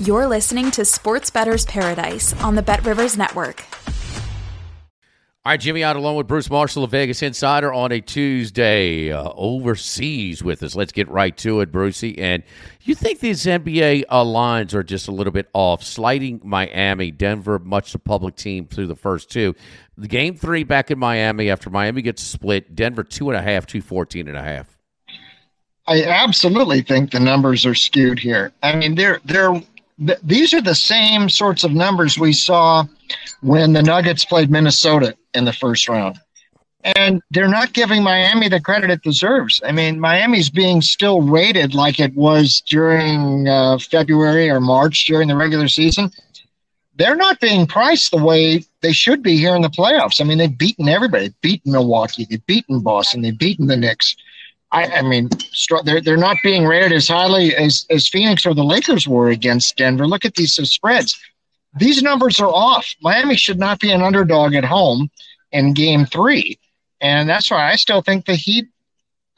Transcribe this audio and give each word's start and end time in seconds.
You're 0.00 0.28
listening 0.28 0.70
to 0.72 0.84
Sports 0.84 1.28
Bettor's 1.28 1.66
Paradise 1.66 2.32
on 2.44 2.54
the 2.54 2.62
Bet 2.62 2.86
Rivers 2.86 3.16
Network. 3.18 3.64
All 5.44 5.52
right, 5.52 5.58
Jimmy 5.58 5.82
Ott 5.82 5.96
along 5.96 6.14
with 6.14 6.28
Bruce 6.28 6.48
Marshall 6.48 6.84
of 6.84 6.92
Vegas 6.92 7.20
Insider 7.20 7.72
on 7.72 7.90
a 7.90 8.00
Tuesday 8.00 9.10
uh, 9.10 9.28
overseas 9.34 10.44
with 10.44 10.62
us. 10.62 10.76
Let's 10.76 10.92
get 10.92 11.08
right 11.08 11.36
to 11.38 11.62
it, 11.62 11.72
Brucey. 11.72 12.16
And 12.16 12.44
you 12.82 12.94
think 12.94 13.18
these 13.18 13.44
NBA 13.44 14.04
uh, 14.08 14.22
lines 14.22 14.72
are 14.72 14.84
just 14.84 15.08
a 15.08 15.10
little 15.10 15.32
bit 15.32 15.48
off, 15.52 15.82
sliding 15.82 16.40
Miami, 16.44 17.10
Denver, 17.10 17.58
much 17.58 17.92
the 17.92 17.98
public 17.98 18.36
team 18.36 18.66
through 18.66 18.86
the 18.86 18.94
first 18.94 19.32
two. 19.32 19.56
The 19.96 20.06
game 20.06 20.36
three 20.36 20.62
back 20.62 20.92
in 20.92 20.98
Miami 21.00 21.50
after 21.50 21.70
Miami 21.70 22.02
gets 22.02 22.22
split, 22.22 22.76
Denver 22.76 23.02
two 23.02 23.30
and 23.30 23.36
a 23.36 23.42
half, 23.42 23.66
two 23.66 23.82
fourteen 23.82 24.28
and 24.28 24.36
a 24.36 24.42
half. 24.42 24.78
I 25.88 26.04
absolutely 26.04 26.82
think 26.82 27.10
the 27.10 27.18
numbers 27.18 27.66
are 27.66 27.74
skewed 27.74 28.20
here. 28.20 28.52
I 28.62 28.76
mean, 28.76 28.94
they're 28.94 29.20
they're 29.24 29.60
th- 30.04 30.18
these 30.22 30.54
are 30.54 30.60
the 30.60 30.74
same 30.74 31.28
sorts 31.28 31.64
of 31.64 31.72
numbers 31.72 32.18
we 32.18 32.32
saw 32.32 32.84
when 33.40 33.72
the 33.72 33.82
Nuggets 33.82 34.24
played 34.24 34.50
Minnesota 34.50 35.16
in 35.34 35.44
the 35.44 35.52
first 35.52 35.88
round. 35.88 36.18
And 36.96 37.20
they're 37.30 37.48
not 37.48 37.72
giving 37.72 38.02
Miami 38.02 38.48
the 38.48 38.60
credit 38.60 38.90
it 38.90 39.02
deserves. 39.02 39.60
I 39.64 39.72
mean, 39.72 40.00
Miami's 40.00 40.48
being 40.48 40.80
still 40.80 41.22
rated 41.22 41.74
like 41.74 41.98
it 41.98 42.14
was 42.14 42.62
during 42.68 43.48
uh, 43.48 43.78
February 43.78 44.48
or 44.48 44.60
March 44.60 45.04
during 45.06 45.28
the 45.28 45.36
regular 45.36 45.68
season. 45.68 46.10
They're 46.94 47.16
not 47.16 47.40
being 47.40 47.66
priced 47.66 48.10
the 48.10 48.22
way 48.22 48.64
they 48.80 48.92
should 48.92 49.22
be 49.22 49.36
here 49.36 49.54
in 49.54 49.62
the 49.62 49.68
playoffs. 49.68 50.20
I 50.20 50.24
mean, 50.24 50.38
they've 50.38 50.56
beaten 50.56 50.88
everybody. 50.88 51.28
They've 51.28 51.40
beaten 51.40 51.72
Milwaukee. 51.72 52.26
They've 52.28 52.46
beaten 52.46 52.80
Boston. 52.80 53.22
They've 53.22 53.38
beaten 53.38 53.66
the 53.66 53.76
Knicks. 53.76 54.16
I, 54.70 54.84
I 54.86 55.02
mean, 55.02 55.30
they're 55.84 56.00
they're 56.00 56.16
not 56.16 56.36
being 56.42 56.66
rated 56.66 56.92
as 56.92 57.08
highly 57.08 57.54
as 57.54 57.86
as 57.90 58.08
Phoenix 58.08 58.44
or 58.44 58.54
the 58.54 58.64
Lakers 58.64 59.08
were 59.08 59.30
against 59.30 59.76
Denver. 59.76 60.06
Look 60.06 60.24
at 60.24 60.34
these 60.34 60.54
spreads; 60.54 61.18
these 61.78 62.02
numbers 62.02 62.38
are 62.38 62.48
off. 62.48 62.94
Miami 63.00 63.36
should 63.36 63.58
not 63.58 63.80
be 63.80 63.90
an 63.90 64.02
underdog 64.02 64.54
at 64.54 64.64
home 64.64 65.10
in 65.52 65.72
Game 65.72 66.04
Three, 66.04 66.58
and 67.00 67.28
that's 67.28 67.50
why 67.50 67.70
I 67.70 67.76
still 67.76 68.02
think 68.02 68.26
the 68.26 68.34
Heat 68.34 68.68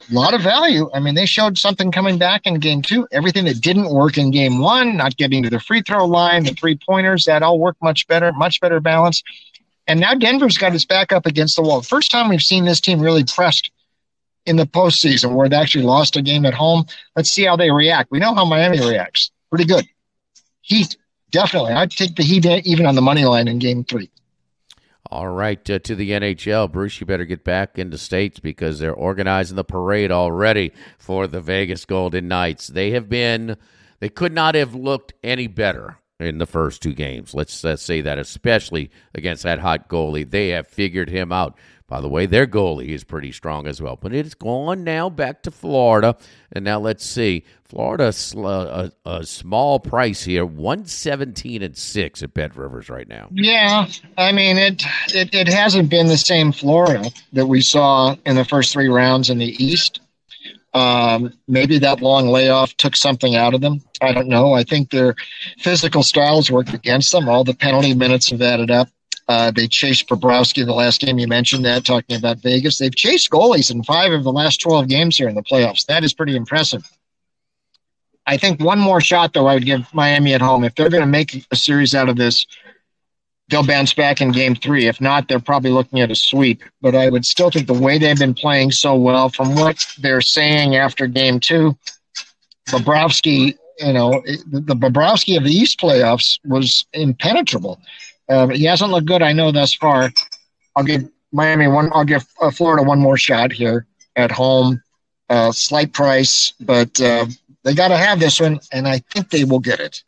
a 0.09 0.13
lot 0.13 0.33
of 0.33 0.41
value. 0.41 0.89
I 0.93 0.99
mean, 0.99 1.15
they 1.15 1.25
showed 1.25 1.57
something 1.57 1.91
coming 1.91 2.17
back 2.17 2.41
in 2.45 2.55
game 2.55 2.81
two. 2.81 3.07
Everything 3.11 3.45
that 3.45 3.61
didn't 3.61 3.93
work 3.93 4.17
in 4.17 4.31
game 4.31 4.59
one, 4.59 4.97
not 4.97 5.17
getting 5.17 5.43
to 5.43 5.49
the 5.49 5.59
free 5.59 5.81
throw 5.81 6.05
line, 6.05 6.43
the 6.43 6.51
three 6.51 6.77
pointers, 6.87 7.25
that 7.25 7.43
all 7.43 7.59
worked 7.59 7.81
much 7.81 8.07
better, 8.07 8.31
much 8.33 8.59
better 8.61 8.79
balance. 8.79 9.21
And 9.87 9.99
now 9.99 10.13
Denver's 10.13 10.57
got 10.57 10.73
its 10.73 10.85
back 10.85 11.11
up 11.11 11.25
against 11.25 11.55
the 11.55 11.61
wall. 11.61 11.81
First 11.81 12.11
time 12.11 12.29
we've 12.29 12.41
seen 12.41 12.65
this 12.65 12.81
team 12.81 12.99
really 12.99 13.23
pressed 13.23 13.71
in 14.45 14.55
the 14.55 14.65
postseason 14.65 15.35
where 15.35 15.49
they 15.49 15.55
actually 15.55 15.85
lost 15.85 16.15
a 16.15 16.21
game 16.21 16.45
at 16.45 16.53
home. 16.53 16.85
Let's 17.15 17.29
see 17.29 17.43
how 17.43 17.55
they 17.55 17.71
react. 17.71 18.11
We 18.11 18.19
know 18.19 18.33
how 18.33 18.45
Miami 18.45 18.79
reacts. 18.79 19.31
Pretty 19.49 19.65
good. 19.65 19.85
Heat, 20.61 20.97
definitely. 21.31 21.73
I'd 21.73 21.91
take 21.91 22.15
the 22.15 22.23
Heat 22.23 22.45
even 22.65 22.85
on 22.85 22.95
the 22.95 23.01
money 23.01 23.25
line 23.25 23.47
in 23.47 23.59
game 23.59 23.83
three. 23.83 24.09
All 25.11 25.27
right, 25.27 25.69
uh, 25.69 25.79
to 25.79 25.95
the 25.95 26.11
NHL. 26.11 26.71
Bruce, 26.71 27.01
you 27.01 27.05
better 27.05 27.25
get 27.25 27.43
back 27.43 27.77
into 27.77 27.97
states 27.97 28.39
because 28.39 28.79
they're 28.79 28.93
organizing 28.93 29.57
the 29.57 29.63
parade 29.65 30.09
already 30.09 30.71
for 30.97 31.27
the 31.27 31.41
Vegas 31.41 31.83
Golden 31.83 32.29
Knights. 32.29 32.67
They 32.67 32.91
have 32.91 33.09
been, 33.09 33.57
they 33.99 34.07
could 34.07 34.31
not 34.31 34.55
have 34.55 34.73
looked 34.73 35.13
any 35.21 35.47
better 35.47 35.97
in 36.21 36.37
the 36.37 36.45
first 36.45 36.81
two 36.81 36.93
games. 36.93 37.33
Let's 37.33 37.65
uh, 37.65 37.75
say 37.75 37.99
that, 38.01 38.19
especially 38.19 38.89
against 39.13 39.43
that 39.43 39.59
hot 39.59 39.89
goalie. 39.89 40.29
They 40.29 40.49
have 40.49 40.67
figured 40.67 41.09
him 41.09 41.33
out. 41.33 41.57
By 41.91 41.99
the 41.99 42.07
way, 42.07 42.25
their 42.25 42.47
goalie 42.47 42.91
is 42.91 43.03
pretty 43.03 43.33
strong 43.33 43.67
as 43.67 43.81
well. 43.81 43.97
But 43.97 44.13
it's 44.13 44.33
gone 44.33 44.85
now 44.85 45.09
back 45.09 45.43
to 45.43 45.51
Florida. 45.51 46.15
And 46.53 46.63
now 46.63 46.79
let's 46.79 47.05
see. 47.05 47.43
Florida, 47.65 48.13
a, 48.37 48.91
a 49.03 49.25
small 49.25 49.77
price 49.77 50.23
here, 50.23 50.45
117 50.45 51.61
and 51.61 51.75
6 51.75 52.23
at 52.23 52.33
Bet 52.33 52.55
Rivers 52.55 52.89
right 52.89 53.09
now. 53.09 53.27
Yeah. 53.33 53.89
I 54.17 54.31
mean, 54.31 54.57
it, 54.57 54.85
it, 55.13 55.35
it 55.35 55.49
hasn't 55.49 55.89
been 55.89 56.07
the 56.07 56.15
same 56.15 56.53
Florida 56.53 57.11
that 57.33 57.47
we 57.47 57.59
saw 57.59 58.15
in 58.25 58.37
the 58.37 58.45
first 58.45 58.71
three 58.71 58.87
rounds 58.87 59.29
in 59.29 59.39
the 59.39 59.53
East. 59.61 59.99
Um, 60.73 61.33
maybe 61.49 61.77
that 61.79 62.01
long 62.01 62.29
layoff 62.29 62.73
took 62.77 62.95
something 62.95 63.35
out 63.35 63.53
of 63.53 63.59
them. 63.59 63.81
I 64.01 64.13
don't 64.13 64.29
know. 64.29 64.53
I 64.53 64.63
think 64.63 64.91
their 64.91 65.15
physical 65.59 66.03
styles 66.03 66.49
worked 66.49 66.73
against 66.73 67.11
them. 67.11 67.27
All 67.27 67.43
the 67.43 67.53
penalty 67.53 67.93
minutes 67.93 68.31
have 68.31 68.41
added 68.41 68.71
up. 68.71 68.87
Uh, 69.31 69.49
they 69.49 69.65
chased 69.65 70.09
Bobrovsky 70.09 70.65
the 70.65 70.73
last 70.73 70.99
game. 70.99 71.17
You 71.17 71.25
mentioned 71.25 71.63
that, 71.63 71.85
talking 71.85 72.17
about 72.17 72.39
Vegas. 72.39 72.77
They've 72.77 72.93
chased 72.93 73.29
goalies 73.29 73.71
in 73.71 73.81
five 73.81 74.11
of 74.11 74.25
the 74.25 74.31
last 74.33 74.59
12 74.59 74.89
games 74.89 75.15
here 75.15 75.29
in 75.29 75.35
the 75.35 75.41
playoffs. 75.41 75.85
That 75.85 76.03
is 76.03 76.13
pretty 76.13 76.35
impressive. 76.35 76.83
I 78.27 78.35
think 78.35 78.59
one 78.59 78.77
more 78.77 78.99
shot, 78.99 79.31
though, 79.31 79.47
I 79.47 79.53
would 79.53 79.65
give 79.65 79.87
Miami 79.93 80.33
at 80.33 80.41
home. 80.41 80.65
If 80.65 80.75
they're 80.75 80.89
going 80.89 80.99
to 80.99 81.07
make 81.07 81.45
a 81.49 81.55
series 81.55 81.95
out 81.95 82.09
of 82.09 82.17
this, 82.17 82.45
they'll 83.47 83.65
bounce 83.65 83.93
back 83.93 84.19
in 84.19 84.33
game 84.33 84.53
three. 84.53 84.87
If 84.87 84.99
not, 84.99 85.29
they're 85.29 85.39
probably 85.39 85.71
looking 85.71 86.01
at 86.01 86.11
a 86.11 86.15
sweep. 86.15 86.61
But 86.81 86.93
I 86.93 87.09
would 87.09 87.23
still 87.23 87.49
think 87.49 87.67
the 87.67 87.73
way 87.73 87.99
they've 87.99 88.19
been 88.19 88.33
playing 88.33 88.71
so 88.71 88.95
well, 88.95 89.29
from 89.29 89.55
what 89.55 89.77
they're 89.97 90.19
saying 90.19 90.75
after 90.75 91.07
game 91.07 91.39
two, 91.39 91.77
Bobrovsky, 92.67 93.57
you 93.79 93.93
know, 93.93 94.21
the 94.25 94.75
Bobrovsky 94.75 95.37
of 95.37 95.45
the 95.45 95.53
East 95.53 95.79
playoffs 95.79 96.37
was 96.43 96.85
impenetrable. 96.91 97.79
Uh, 98.31 98.47
he 98.47 98.63
hasn't 98.63 98.91
looked 98.91 99.07
good, 99.07 99.21
I 99.21 99.33
know, 99.33 99.51
thus 99.51 99.75
far. 99.75 100.11
I'll 100.75 100.83
give 100.85 101.09
Miami 101.31 101.67
one. 101.67 101.89
I'll 101.93 102.05
give 102.05 102.25
uh, 102.41 102.49
Florida 102.49 102.81
one 102.81 102.99
more 102.99 103.17
shot 103.17 103.51
here 103.51 103.85
at 104.15 104.31
home. 104.31 104.81
Uh, 105.29 105.51
slight 105.51 105.93
price, 105.93 106.53
but 106.59 106.99
uh, 106.99 107.25
they 107.63 107.73
got 107.73 107.89
to 107.89 107.97
have 107.97 108.19
this 108.19 108.39
one, 108.39 108.59
and 108.71 108.87
I 108.87 108.99
think 108.99 109.29
they 109.29 109.43
will 109.43 109.59
get 109.59 109.79
it. 109.79 110.03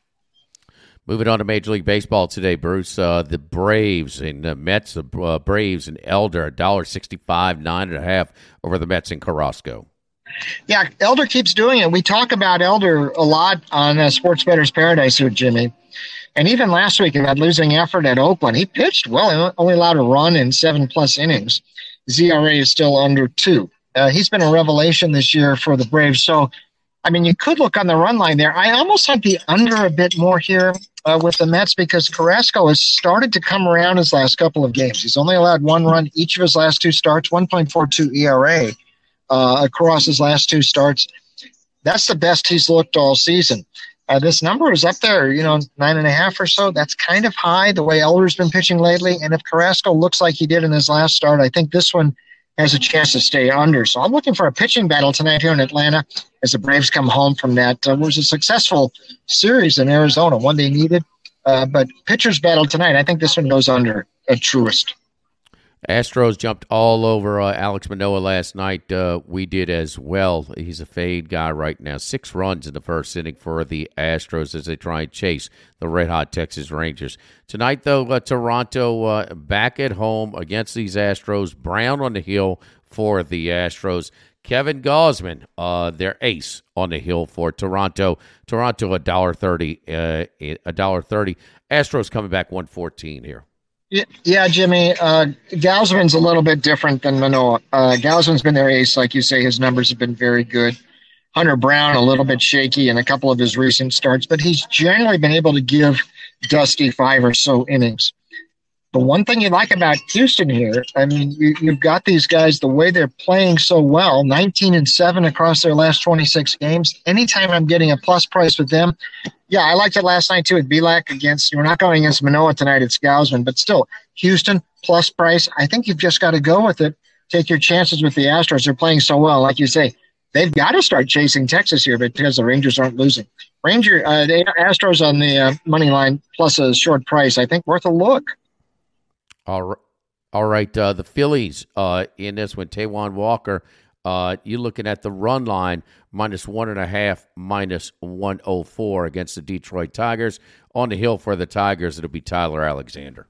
Moving 1.06 1.28
on 1.28 1.40
to 1.40 1.46
Major 1.46 1.72
League 1.72 1.86
Baseball 1.86 2.28
today, 2.28 2.56
Bruce. 2.56 2.98
Uh, 2.98 3.24
the 3.24 3.38
Braves 3.38 4.22
and 4.22 4.44
the 4.44 4.56
Mets, 4.56 4.94
the 4.94 5.04
uh, 5.22 5.40
Braves 5.40 5.90
and 5.90 6.00
Elder, 6.04 6.46
a 6.46 6.52
dollar 6.52 6.86
sixty-five, 6.86 7.62
nine 7.62 7.90
and 7.90 7.98
a 7.98 8.02
half 8.02 8.32
over 8.64 8.78
the 8.78 8.86
Mets 8.86 9.12
in 9.12 9.20
Carrasco. 9.20 9.86
Yeah, 10.68 10.90
Elder 11.00 11.26
keeps 11.26 11.54
doing 11.54 11.80
it. 11.80 11.92
We 11.92 12.02
talk 12.02 12.32
about 12.32 12.62
Elder 12.62 13.10
a 13.10 13.24
lot 13.24 13.62
on 13.72 14.00
uh, 14.00 14.10
Sports 14.10 14.46
Bettor's 14.46 14.72
Paradise 14.72 15.20
with 15.20 15.36
Jimmy. 15.36 15.74
And 16.36 16.48
even 16.48 16.72
last 16.72 17.00
week, 17.00 17.14
that 17.14 17.38
losing 17.38 17.76
effort 17.76 18.06
at 18.06 18.18
Oakland, 18.18 18.58
he 18.58 18.66
pitched 18.66 19.08
well, 19.08 19.54
only 19.58 19.76
allowed 19.76 19.98
a 19.98 20.02
run 20.02 20.36
in 20.36 20.52
seven 20.52 20.88
plus 20.88 21.18
innings. 21.18 21.62
ZRA 22.10 22.60
is 22.60 22.72
still 22.72 22.98
under 22.98 23.28
two. 23.28 23.70
Uh, 23.96 24.10
he's 24.10 24.30
been 24.30 24.42
a 24.42 24.52
revelation 24.52 25.12
this 25.12 25.36
year 25.36 25.56
for 25.56 25.78
the 25.78 25.86
Braves. 25.86 26.24
So, 26.24 26.50
I 27.04 27.12
mean, 27.12 27.26
you 27.26 27.36
could 27.36 27.60
look 27.60 27.78
on 27.78 27.86
the 27.86 27.96
run 27.96 28.18
line 28.18 28.38
there. 28.38 28.56
I 28.56 28.72
almost 28.72 29.08
like 29.08 29.22
the 29.22 29.40
under 29.48 29.86
a 29.86 29.90
bit 29.92 30.18
more 30.18 30.40
here 30.40 30.74
uh, 31.06 31.20
with 31.22 31.38
the 31.38 31.46
Mets 31.46 31.76
because 31.76 32.10
Carrasco 32.10 32.68
has 32.68 32.82
started 32.82 33.32
to 33.34 33.40
come 33.40 33.68
around 33.68 33.98
his 33.98 34.12
last 34.12 34.38
couple 34.38 34.66
of 34.66 34.74
games. 34.74 35.04
He's 35.04 35.18
only 35.18 35.36
allowed 35.36 35.62
one 35.62 35.86
run 35.86 36.10
each 36.16 36.38
of 36.38 36.42
his 36.42 36.56
last 36.56 36.82
two 36.82 36.92
starts, 36.92 37.30
1.42 37.30 38.16
ERA 38.16 38.72
uh, 39.30 39.62
across 39.64 40.06
his 40.06 40.20
last 40.20 40.50
two 40.50 40.62
starts. 40.62 41.08
That's 41.84 42.08
the 42.08 42.16
best 42.16 42.48
he's 42.48 42.70
looked 42.70 42.98
all 42.98 43.16
season. 43.16 43.66
Uh, 44.10 44.20
this 44.20 44.44
number 44.44 44.72
is 44.72 44.84
up 44.84 44.98
there, 44.98 45.32
you 45.32 45.42
know, 45.42 45.60
nine 45.78 45.98
and 45.98 46.08
a 46.08 46.12
half 46.12 46.40
or 46.40 46.46
so. 46.46 46.72
That's 46.72 46.94
kind 46.94 47.26
of 47.26 47.34
high 47.36 47.72
the 47.72 47.84
way 47.84 48.02
Elder's 48.02 48.36
been 48.36 48.50
pitching 48.50 48.80
lately. 48.80 49.16
And 49.22 49.34
if 49.34 49.42
Carrasco 49.50 49.94
looks 49.94 50.20
like 50.20 50.36
he 50.36 50.46
did 50.46 50.64
in 50.64 50.72
his 50.72 50.90
last 50.90 51.16
start, 51.16 51.40
I 51.40 51.50
think 51.50 51.72
this 51.72 51.94
one 51.94 52.16
has 52.58 52.74
a 52.74 52.80
chance 52.80 53.14
to 53.14 53.22
stay 53.22 53.50
under. 53.50 53.86
So 53.86 54.02
I'm 54.02 54.12
looking 54.12 54.34
for 54.34 54.46
a 54.46 54.52
pitching 54.52 54.88
battle 54.88 55.14
tonight 55.14 55.42
here 55.42 55.54
in 55.54 55.60
Atlanta 55.60 56.06
as 56.44 56.52
the 56.52 56.60
Braves 56.60 56.90
come 56.90 57.08
home 57.08 57.34
from 57.36 57.56
that. 57.56 57.88
Uh, 57.88 57.96
was 57.96 58.18
a 58.18 58.24
successful 58.24 58.92
series 59.28 59.78
in 59.78 59.90
Arizona, 59.90 60.38
one 60.38 60.58
they 60.58 60.70
needed. 60.70 61.04
Uh, 61.46 61.66
but 61.66 61.88
pitchers 62.06 62.40
battle 62.40 62.66
tonight. 62.66 62.96
I 62.96 63.04
think 63.04 63.20
this 63.20 63.38
one 63.38 63.48
goes 63.48 63.68
under 63.68 64.06
at 64.30 64.40
Truist. 64.40 64.94
Astros 65.90 66.38
jumped 66.38 66.66
all 66.70 67.06
over 67.06 67.42
uh, 67.42 67.54
Alex 67.54 67.90
Manoah 67.90 68.20
last 68.20 68.56
night. 68.56 68.90
Uh, 68.92 69.20
we 69.26 69.46
did 69.46 69.70
as 69.70 70.00
well. 70.00 70.48
He's 70.56 70.80
a 70.80 70.86
fade 70.86 71.28
guy 71.28 71.52
right 71.52 71.80
now. 71.80 71.98
Six 71.98 72.34
runs 72.34 72.68
in 72.68 72.74
the 72.74 72.82
first 72.82 73.16
inning 73.18 73.36
for 73.36 73.66
the 73.66 73.92
Astros 73.98 74.56
as 74.56 74.66
they 74.66 74.76
try 74.78 75.02
and 75.02 75.12
chase 75.12 75.50
the 75.80 75.90
red 75.90 76.10
hot 76.10 76.32
Texas 76.32 76.72
Rangers. 76.72 77.18
Tonight, 77.48 77.84
though, 77.84 78.06
uh, 78.08 78.20
Toronto 78.22 79.04
uh, 79.04 79.34
back 79.34 79.80
at 79.80 79.92
home 79.92 80.34
against 80.36 80.74
these 80.74 80.96
Astros. 80.96 81.56
Brown 81.56 82.00
on 82.02 82.14
the 82.14 82.22
hill 82.22 82.62
for 82.86 83.22
the 83.22 83.50
Astros. 83.50 84.10
Kevin 84.44 84.82
Gausman, 84.82 85.46
uh, 85.58 85.90
their 85.92 86.18
ace 86.22 86.62
on 86.76 86.90
the 86.90 87.00
hill 87.00 87.26
for 87.26 87.52
Toronto. 87.52 88.18
Toronto 88.46 88.94
a 88.94 89.00
dollar 89.00 89.34
thirty, 89.34 89.82
uh, 89.88 90.26
a 90.40 90.74
dollar 90.74 91.02
thirty. 91.02 91.38
Astros 91.72 92.12
coming 92.12 92.30
back 92.30 92.52
one 92.52 92.66
fourteen 92.66 93.24
here. 93.24 93.46
Yeah, 93.90 94.48
Jimmy. 94.48 94.94
Uh, 95.00 95.28
Gausman's 95.52 96.16
a 96.16 96.20
little 96.20 96.42
bit 96.42 96.62
different 96.62 97.04
than 97.04 97.20
Manoah. 97.20 97.60
Uh, 97.72 97.96
Gausman's 98.00 98.42
been 98.42 98.56
their 98.56 98.70
ace, 98.70 98.98
like 98.98 99.14
you 99.14 99.22
say. 99.22 99.44
His 99.44 99.60
numbers 99.60 99.90
have 99.90 100.00
been 100.00 100.16
very 100.16 100.44
good. 100.44 100.78
Hunter 101.36 101.56
Brown 101.56 101.96
a 101.96 102.02
little 102.02 102.26
bit 102.26 102.42
shaky 102.42 102.90
in 102.90 102.98
a 102.98 103.04
couple 103.04 103.32
of 103.32 103.40
his 103.40 103.58
recent 103.58 103.94
starts, 103.94 104.26
but 104.26 104.42
he's 104.42 104.66
generally 104.68 105.18
been 105.18 105.32
able 105.32 105.54
to 105.54 105.62
give 105.62 106.02
Dusty 106.44 106.92
five 106.92 107.24
or 107.24 107.34
so 107.34 107.66
innings. 107.68 108.14
The 108.94 109.00
one 109.00 109.26
thing 109.26 109.42
you 109.42 109.50
like 109.50 109.72
about 109.72 109.98
Houston 110.12 110.52
here, 110.52 110.86
I 110.96 111.08
mean, 111.08 111.32
you, 111.32 111.56
have 111.72 111.80
got 111.80 112.06
these 112.06 112.28
guys 112.28 112.60
the 112.60 112.68
way 112.68 112.92
they're 112.92 113.08
playing 113.08 113.58
so 113.58 113.82
well, 113.82 114.24
19 114.24 114.76
and 114.76 114.88
7 114.88 115.26
across 115.26 115.64
their 115.64 115.74
last 115.74 116.04
26 116.04 116.58
games. 116.58 117.02
Anytime 117.08 117.50
I'm 117.50 117.66
getting 117.66 117.90
a 117.90 117.98
plus 117.98 118.28
price 118.28 118.60
with 118.60 118.70
them, 118.70 118.96
yeah, 119.48 119.62
I 119.62 119.74
liked 119.74 119.98
it 119.98 120.04
last 120.04 120.30
night 120.30 120.46
too 120.46 120.58
at 120.58 120.66
Bielak 120.66 121.10
against, 121.10 121.56
we're 121.56 121.64
not 121.64 121.80
going 121.80 122.04
against 122.04 122.22
Manoah 122.22 122.54
tonight 122.54 122.84
at 122.84 122.90
Gausman, 122.90 123.44
but 123.44 123.58
still, 123.58 123.88
Houston 124.18 124.62
plus 124.84 125.10
price. 125.10 125.50
I 125.58 125.66
think 125.66 125.88
you've 125.88 125.98
just 125.98 126.20
got 126.20 126.32
to 126.32 126.40
go 126.40 126.64
with 126.64 126.80
it. 126.80 126.96
Take 127.30 127.50
your 127.50 127.58
chances 127.58 128.04
with 128.04 128.14
the 128.14 128.26
Astros. 128.26 128.66
They're 128.66 128.76
playing 128.76 129.00
so 129.00 129.18
well. 129.18 129.42
Like 129.42 129.58
you 129.58 129.66
say, 129.66 129.96
they've 130.34 130.52
got 130.52 130.74
to 130.74 130.84
start 130.84 131.08
chasing 131.08 131.48
Texas 131.48 131.84
here 131.84 131.98
because 131.98 132.36
the 132.36 132.46
Rangers 132.46 132.78
aren't 132.78 132.98
losing. 132.98 133.26
Ranger, 133.64 134.06
uh, 134.06 134.28
the 134.28 134.46
Astros 134.60 135.04
on 135.04 135.18
the 135.18 135.40
uh, 135.40 135.54
money 135.66 135.90
line 135.90 136.22
plus 136.36 136.60
a 136.60 136.76
short 136.76 137.08
price, 137.08 137.40
I 137.40 137.48
think 137.48 137.66
worth 137.66 137.86
a 137.86 137.90
look. 137.90 138.24
All 139.46 139.64
right. 139.64 139.78
All 140.32 140.46
right. 140.46 140.76
Uh, 140.76 140.94
the 140.94 141.04
Phillies 141.04 141.68
uh, 141.76 142.06
in 142.18 142.36
this 142.36 142.58
one, 142.58 142.68
Taijuan 142.68 143.14
Walker, 143.14 143.64
uh, 144.04 144.38
you're 144.44 144.60
looking 144.60 144.88
at 144.88 145.04
the 145.04 145.12
run 145.12 145.46
line 145.46 145.84
minus 146.12 146.48
one 146.48 146.70
and 146.70 146.80
a 146.80 146.88
half, 146.88 147.28
minus 147.36 147.92
104 148.00 149.06
against 149.06 149.36
the 149.36 149.42
Detroit 149.42 149.94
Tigers. 149.94 150.40
On 150.74 150.90
the 150.90 150.98
hill 150.98 151.20
for 151.20 151.36
the 151.36 151.46
Tigers, 151.46 152.00
it'll 152.00 152.10
be 152.10 152.20
Tyler 152.20 152.64
Alexander. 152.64 153.28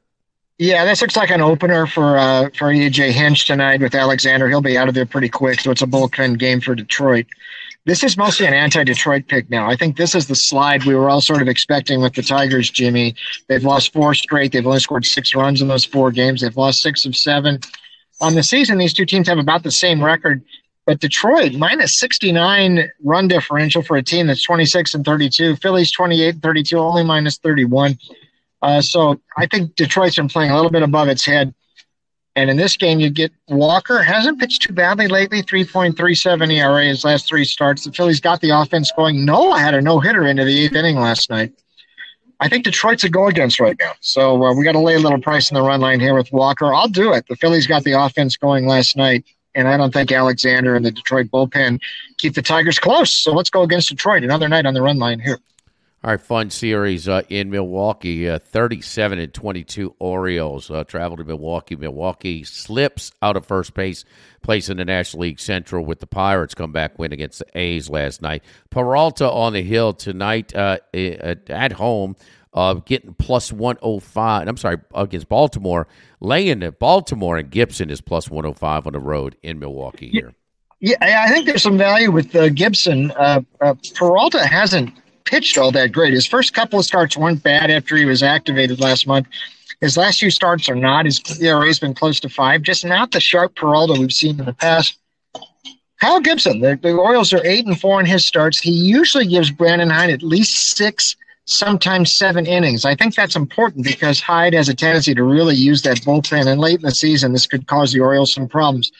Yeah, 0.59 0.85
this 0.85 1.01
looks 1.01 1.17
like 1.17 1.31
an 1.31 1.41
opener 1.41 1.87
for 1.87 2.17
uh, 2.17 2.49
for 2.57 2.67
AJ 2.67 3.11
Hinch 3.11 3.45
tonight 3.45 3.81
with 3.81 3.95
Alexander. 3.95 4.47
He'll 4.47 4.61
be 4.61 4.77
out 4.77 4.87
of 4.87 4.93
there 4.93 5.05
pretty 5.05 5.27
quick, 5.27 5.59
so 5.59 5.71
it's 5.71 5.81
a 5.81 5.87
bullpen 5.87 6.37
game 6.37 6.61
for 6.61 6.75
Detroit. 6.75 7.25
This 7.85 8.01
is 8.01 8.15
mostly 8.17 8.45
an 8.45 8.53
anti-Detroit 8.53 9.27
pick 9.27 9.49
now. 9.49 9.69
I 9.69 9.75
think 9.75 9.97
this 9.97 10.15
is 10.15 10.27
the 10.27 10.35
slide 10.35 10.85
we 10.85 10.95
were 10.95 11.09
all 11.09 11.19
sort 11.19 11.41
of 11.41 11.49
expecting 11.49 12.01
with 12.01 12.13
the 12.13 12.21
Tigers, 12.21 12.69
Jimmy. 12.69 13.13
They've 13.49 13.63
lost 13.63 13.91
four 13.91 14.13
straight. 14.13 14.53
They've 14.53 14.65
only 14.65 14.79
scored 14.79 15.05
six 15.05 15.35
runs 15.35 15.61
in 15.61 15.67
those 15.67 15.83
four 15.83 16.11
games. 16.11 16.41
They've 16.41 16.55
lost 16.55 16.81
six 16.81 17.05
of 17.05 17.15
seven. 17.15 17.59
On 18.21 18.35
the 18.35 18.43
season, 18.43 18.77
these 18.77 18.93
two 18.93 19.05
teams 19.05 19.27
have 19.27 19.37
about 19.37 19.63
the 19.63 19.71
same 19.71 20.01
record. 20.01 20.43
But 20.85 21.01
Detroit, 21.01 21.53
minus 21.53 21.99
69 21.99 22.89
run 23.03 23.27
differential 23.27 23.81
for 23.81 23.97
a 23.97 24.03
team 24.03 24.27
that's 24.27 24.43
26 24.45 24.95
and 24.95 25.05
32. 25.05 25.57
Phillies 25.57 25.91
28 25.91 26.35
and 26.35 26.41
32, 26.41 26.77
only 26.77 27.03
minus 27.03 27.37
31. 27.37 27.97
Uh, 28.61 28.81
so 28.81 29.19
I 29.37 29.45
think 29.45 29.75
Detroit's 29.75 30.15
been 30.15 30.29
playing 30.29 30.51
a 30.51 30.55
little 30.55 30.71
bit 30.71 30.83
above 30.83 31.09
its 31.09 31.25
head. 31.25 31.53
And 32.35 32.49
in 32.49 32.57
this 32.57 32.75
game, 32.75 32.99
you 32.99 33.09
get 33.09 33.31
Walker 33.47 34.01
hasn't 34.01 34.39
pitched 34.39 34.63
too 34.63 34.73
badly 34.73 35.07
lately. 35.07 35.43
3.37 35.43 36.51
ERA 36.51 36.85
his 36.85 37.03
last 37.03 37.27
three 37.27 37.45
starts. 37.45 37.83
The 37.83 37.91
Phillies 37.91 38.19
got 38.19 38.41
the 38.41 38.49
offense 38.49 38.91
going. 38.95 39.23
Nola 39.23 39.59
had 39.59 39.75
a 39.75 39.81
no 39.81 39.99
hitter 39.99 40.25
into 40.25 40.43
the 40.43 40.65
eighth 40.65 40.73
inning 40.73 40.95
last 40.95 41.29
night. 41.29 41.53
I 42.39 42.49
think 42.49 42.65
Detroit's 42.65 43.03
a 43.03 43.09
go 43.09 43.27
against 43.27 43.59
right 43.59 43.77
now. 43.79 43.93
So 44.01 44.43
uh, 44.43 44.53
we 44.53 44.63
got 44.63 44.73
to 44.73 44.79
lay 44.79 44.95
a 44.95 44.99
little 44.99 45.21
price 45.21 45.49
in 45.49 45.55
the 45.55 45.61
run 45.61 45.79
line 45.79 45.99
here 45.99 46.15
with 46.15 46.31
Walker. 46.31 46.73
I'll 46.73 46.89
do 46.89 47.13
it. 47.13 47.25
The 47.29 47.35
Phillies 47.35 47.67
got 47.67 47.83
the 47.83 47.93
offense 47.93 48.35
going 48.35 48.65
last 48.65 48.97
night, 48.97 49.23
and 49.53 49.67
I 49.67 49.77
don't 49.77 49.93
think 49.93 50.11
Alexander 50.11 50.75
and 50.75 50.83
the 50.83 50.91
Detroit 50.91 51.27
bullpen 51.27 51.79
keep 52.17 52.33
the 52.33 52.41
Tigers 52.41 52.79
close. 52.79 53.15
So 53.21 53.31
let's 53.31 53.49
go 53.49 53.61
against 53.61 53.89
Detroit. 53.89 54.23
Another 54.23 54.49
night 54.49 54.65
on 54.65 54.73
the 54.73 54.81
run 54.81 54.97
line 54.97 55.19
here. 55.19 55.39
All 56.05 56.11
right, 56.11 56.19
fun 56.19 56.49
series 56.49 57.07
uh, 57.07 57.21
in 57.29 57.49
Milwaukee. 57.49 58.27
Uh, 58.27 58.37
37 58.37 59.19
and 59.19 59.33
22 59.33 59.95
Orioles 59.99 60.69
uh, 60.69 60.83
travel 60.83 61.15
to 61.15 61.23
Milwaukee. 61.23 61.77
Milwaukee 61.77 62.43
slips 62.43 63.13
out 63.21 63.37
of 63.37 63.45
first 63.45 63.73
base, 63.73 64.03
place 64.41 64.67
in 64.67 64.75
the 64.75 64.83
National 64.83 65.21
League 65.21 65.39
Central 65.39 65.85
with 65.85 66.01
the 66.01 66.05
Pirates 66.05 66.55
come 66.55 66.73
back 66.73 66.99
win 66.99 67.13
against 67.13 67.39
the 67.39 67.45
A's 67.57 67.89
last 67.89 68.21
night. 68.21 68.43
Peralta 68.69 69.31
on 69.31 69.53
the 69.53 69.63
hill 69.63 69.93
tonight 69.93 70.53
uh, 70.53 70.79
at 70.93 71.71
home, 71.71 72.17
uh, 72.53 72.73
getting 72.73 73.13
plus 73.13 73.53
105. 73.53 74.45
I'm 74.45 74.57
sorry, 74.57 74.79
against 74.93 75.29
Baltimore, 75.29 75.87
laying 76.19 76.63
at 76.63 76.79
Baltimore 76.79 77.37
and 77.37 77.49
Gibson 77.49 77.89
is 77.89 78.01
plus 78.01 78.29
105 78.29 78.87
on 78.87 78.91
the 78.91 78.99
road 78.99 79.37
in 79.41 79.57
Milwaukee 79.57 80.09
here. 80.09 80.33
Yeah, 80.81 80.97
I 80.99 81.31
think 81.31 81.45
there's 81.45 81.63
some 81.63 81.77
value 81.77 82.11
with 82.11 82.35
uh, 82.35 82.49
Gibson. 82.49 83.13
Peralta 83.95 84.45
hasn't 84.45 84.99
pitched 85.25 85.57
all 85.57 85.71
that 85.71 85.91
great. 85.91 86.13
His 86.13 86.27
first 86.27 86.53
couple 86.53 86.79
of 86.79 86.85
starts 86.85 87.17
weren't 87.17 87.43
bad 87.43 87.71
after 87.71 87.95
he 87.95 88.05
was 88.05 88.23
activated 88.23 88.79
last 88.79 89.07
month. 89.07 89.27
His 89.81 89.97
last 89.97 90.19
few 90.19 90.31
starts 90.31 90.69
are 90.69 90.75
not. 90.75 91.05
His 91.05 91.21
ERA's 91.41 91.79
been 91.79 91.93
close 91.93 92.19
to 92.21 92.29
five, 92.29 92.61
just 92.61 92.85
not 92.85 93.11
the 93.11 93.19
sharp 93.19 93.55
Peralta 93.55 93.99
we've 93.99 94.11
seen 94.11 94.39
in 94.39 94.45
the 94.45 94.53
past. 94.53 94.97
Kyle 95.99 96.19
Gibson, 96.19 96.59
the, 96.59 96.77
the 96.81 96.93
Orioles 96.93 97.33
are 97.33 97.45
eight 97.45 97.65
and 97.65 97.79
four 97.79 97.99
in 97.99 98.05
his 98.05 98.25
starts. 98.27 98.59
He 98.59 98.71
usually 98.71 99.25
gives 99.25 99.51
Brandon 99.51 99.89
Hyde 99.89 100.09
at 100.09 100.23
least 100.23 100.75
six, 100.75 101.15
sometimes 101.45 102.15
seven 102.15 102.45
innings. 102.45 102.83
I 102.85 102.95
think 102.95 103.15
that's 103.15 103.35
important 103.35 103.85
because 103.85 104.19
Hyde 104.19 104.53
has 104.53 104.69
a 104.69 104.73
tendency 104.73 105.13
to 105.15 105.23
really 105.23 105.55
use 105.55 105.81
that 105.83 105.97
bullpen, 105.99 106.47
and 106.47 106.59
late 106.59 106.79
in 106.79 106.81
the 106.81 106.91
season, 106.91 107.31
this 107.31 107.47
could 107.47 107.67
cause 107.67 107.93
the 107.93 108.01
Orioles 108.01 108.33
some 108.33 108.47
problems. 108.47 108.91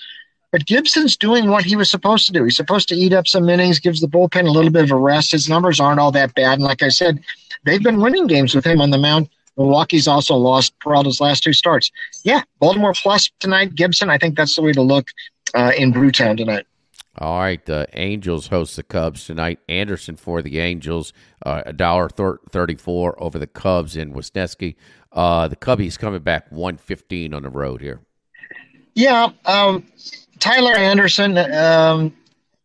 But 0.54 0.68
Gibson's 0.68 1.18
doing 1.18 1.50
what 1.50 1.66
he 1.66 1.76
was 1.76 1.90
supposed 1.90 2.28
to 2.28 2.32
do. 2.32 2.44
He's 2.44 2.56
supposed 2.56 2.88
to 2.90 2.96
eat 2.96 3.12
up 3.12 3.28
some 3.28 3.50
innings, 3.50 3.80
gives 3.80 4.02
the 4.02 4.08
bullpen 4.08 4.48
a 4.48 4.52
little 4.52 4.70
bit 4.70 4.84
of 4.84 4.92
a 4.92 4.96
rest. 4.96 5.32
His 5.32 5.50
numbers 5.50 5.80
aren't 5.80 6.00
all 6.00 6.12
that 6.12 6.36
bad. 6.36 6.54
And 6.54 6.64
like 6.64 6.84
I 6.84 6.90
said, 6.90 7.22
they've 7.64 7.82
been 7.82 8.00
winning 8.00 8.28
games 8.28 8.54
with 8.54 8.64
him 8.64 8.80
on 8.80 8.92
the 8.92 9.00
mound. 9.00 9.30
Milwaukee's 9.58 10.08
also 10.08 10.36
lost 10.36 10.78
Peralta's 10.80 11.20
last 11.20 11.42
two 11.42 11.54
starts. 11.54 11.92
Yeah, 12.24 12.44
Baltimore 12.60 12.94
plus 12.96 13.32
tonight. 13.40 13.74
Gibson, 13.74 14.12
I 14.12 14.20
think 14.20 14.38
that's 14.38 14.56
the 14.56 14.62
way 14.62 14.74
to 14.74 14.82
look 14.84 15.08
uh, 15.56 15.72
in 15.76 15.92
Brewtown 15.92 16.38
tonight. 16.38 16.68
All 17.18 17.40
right, 17.40 17.66
the 17.66 17.88
Angels 17.94 18.48
host 18.48 18.76
the 18.76 18.84
Cubs 18.84 19.26
tonight. 19.26 19.60
Anderson 19.68 20.18
for 20.18 20.44
the 20.44 20.60
Angels, 20.60 21.14
uh, 21.44 21.64
a 21.66 21.74
dollar 21.74 22.10
thirty-four 22.10 23.22
over 23.22 23.40
the 23.40 23.48
Cubs 23.48 23.96
in 23.96 24.14
Wesneski. 24.14 24.76
Uh, 25.12 25.48
the 25.48 25.56
Cubbies 25.56 25.98
coming 25.98 26.22
back 26.22 26.52
one 26.52 26.78
fifteen 26.78 27.34
on 27.34 27.42
the 27.42 27.50
road 27.50 27.82
here. 27.82 28.02
Yeah, 28.96 29.30
um, 29.46 29.86
Tyler 30.44 30.74
Anderson, 30.74 31.38
um, 31.38 32.14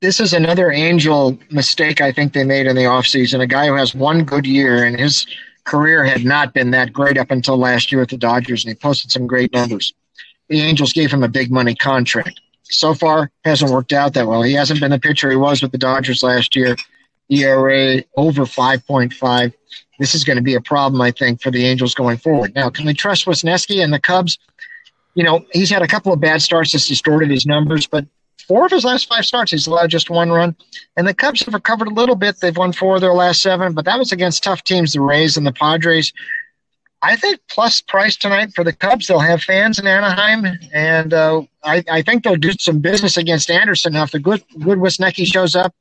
this 0.00 0.18
is 0.18 0.32
another 0.32 0.72
angel 0.72 1.38
mistake 1.52 2.00
I 2.00 2.10
think 2.10 2.32
they 2.32 2.42
made 2.42 2.66
in 2.66 2.74
the 2.74 2.82
offseason. 2.82 3.40
A 3.40 3.46
guy 3.46 3.68
who 3.68 3.74
has 3.74 3.94
one 3.94 4.24
good 4.24 4.48
year 4.48 4.82
and 4.82 4.98
his 4.98 5.24
career 5.62 6.02
had 6.02 6.24
not 6.24 6.52
been 6.52 6.72
that 6.72 6.92
great 6.92 7.16
up 7.16 7.30
until 7.30 7.56
last 7.56 7.92
year 7.92 8.02
at 8.02 8.08
the 8.08 8.16
Dodgers, 8.16 8.64
and 8.64 8.72
he 8.72 8.74
posted 8.74 9.12
some 9.12 9.28
great 9.28 9.52
numbers. 9.52 9.94
The 10.48 10.60
Angels 10.60 10.92
gave 10.92 11.12
him 11.12 11.22
a 11.22 11.28
big 11.28 11.52
money 11.52 11.76
contract. 11.76 12.40
So 12.64 12.94
far, 12.94 13.30
hasn't 13.44 13.70
worked 13.70 13.92
out 13.92 14.12
that 14.14 14.26
well. 14.26 14.42
He 14.42 14.54
hasn't 14.54 14.80
been 14.80 14.90
the 14.90 14.98
pitcher 14.98 15.30
he 15.30 15.36
was 15.36 15.62
with 15.62 15.70
the 15.70 15.78
Dodgers 15.78 16.24
last 16.24 16.56
year. 16.56 16.74
ERA 17.30 18.02
over 18.16 18.42
5.5. 18.42 19.52
This 20.00 20.16
is 20.16 20.24
going 20.24 20.36
to 20.36 20.42
be 20.42 20.54
a 20.54 20.60
problem, 20.60 21.00
I 21.00 21.12
think, 21.12 21.40
for 21.40 21.52
the 21.52 21.64
Angels 21.64 21.94
going 21.94 22.18
forward. 22.18 22.56
Now, 22.56 22.70
can 22.70 22.86
we 22.86 22.94
trust 22.94 23.26
Wesneski 23.26 23.84
and 23.84 23.94
the 23.94 24.00
Cubs? 24.00 24.36
You 25.18 25.24
know, 25.24 25.44
he's 25.52 25.68
had 25.68 25.82
a 25.82 25.88
couple 25.88 26.12
of 26.12 26.20
bad 26.20 26.42
starts 26.42 26.70
that's 26.70 26.86
distorted 26.86 27.28
his 27.28 27.44
numbers, 27.44 27.88
but 27.88 28.06
four 28.46 28.66
of 28.66 28.70
his 28.70 28.84
last 28.84 29.08
five 29.08 29.24
starts, 29.24 29.50
he's 29.50 29.66
allowed 29.66 29.90
just 29.90 30.10
one 30.10 30.30
run. 30.30 30.54
And 30.96 31.08
the 31.08 31.12
Cubs 31.12 31.44
have 31.44 31.52
recovered 31.52 31.88
a 31.88 31.92
little 31.92 32.14
bit. 32.14 32.38
They've 32.38 32.56
won 32.56 32.72
four 32.72 32.94
of 32.94 33.00
their 33.00 33.12
last 33.12 33.40
seven, 33.40 33.72
but 33.72 33.84
that 33.86 33.98
was 33.98 34.12
against 34.12 34.44
tough 34.44 34.62
teams, 34.62 34.92
the 34.92 35.00
Rays 35.00 35.36
and 35.36 35.44
the 35.44 35.52
Padres. 35.52 36.12
I 37.02 37.16
think 37.16 37.40
plus 37.50 37.80
price 37.80 38.14
tonight 38.14 38.52
for 38.54 38.62
the 38.62 38.72
Cubs. 38.72 39.08
They'll 39.08 39.18
have 39.18 39.42
fans 39.42 39.80
in 39.80 39.88
Anaheim, 39.88 40.56
and 40.72 41.12
uh, 41.12 41.42
I, 41.64 41.82
I, 41.90 42.02
think 42.02 42.22
they'll 42.22 42.36
do 42.36 42.52
some 42.52 42.78
business 42.78 43.16
against 43.16 43.50
Anderson. 43.50 43.94
Now, 43.94 44.04
if 44.04 44.12
the 44.12 44.20
good, 44.20 44.44
good 44.60 44.78
Wesneski 44.78 45.26
shows 45.26 45.56
up 45.56 45.74